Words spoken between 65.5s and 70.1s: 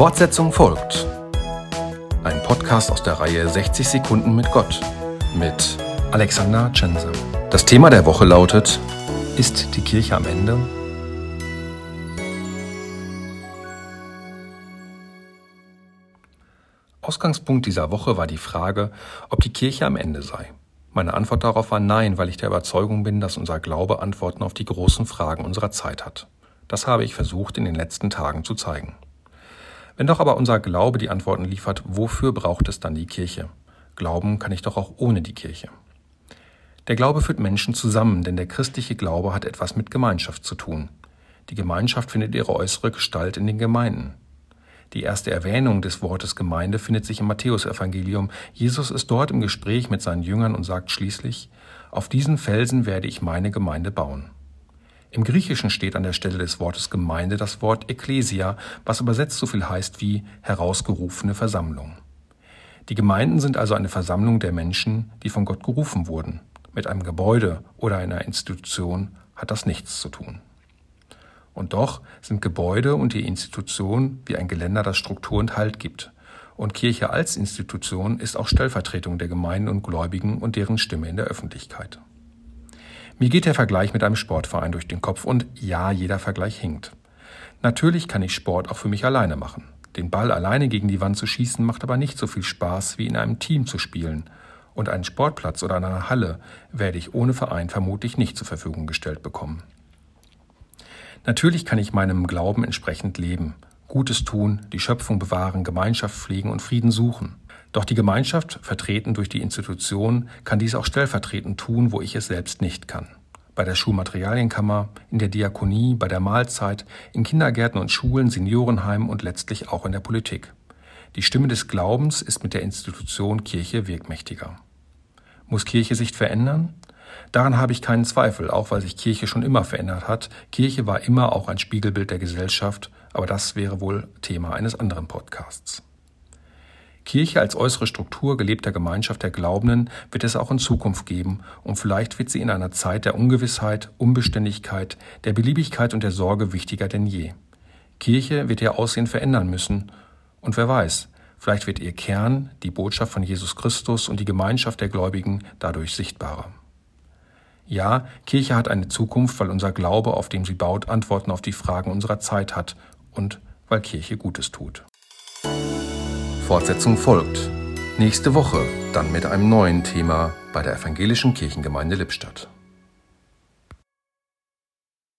gerufen wurden. Mit einem Gebäude oder einer Institution hat das nichts zu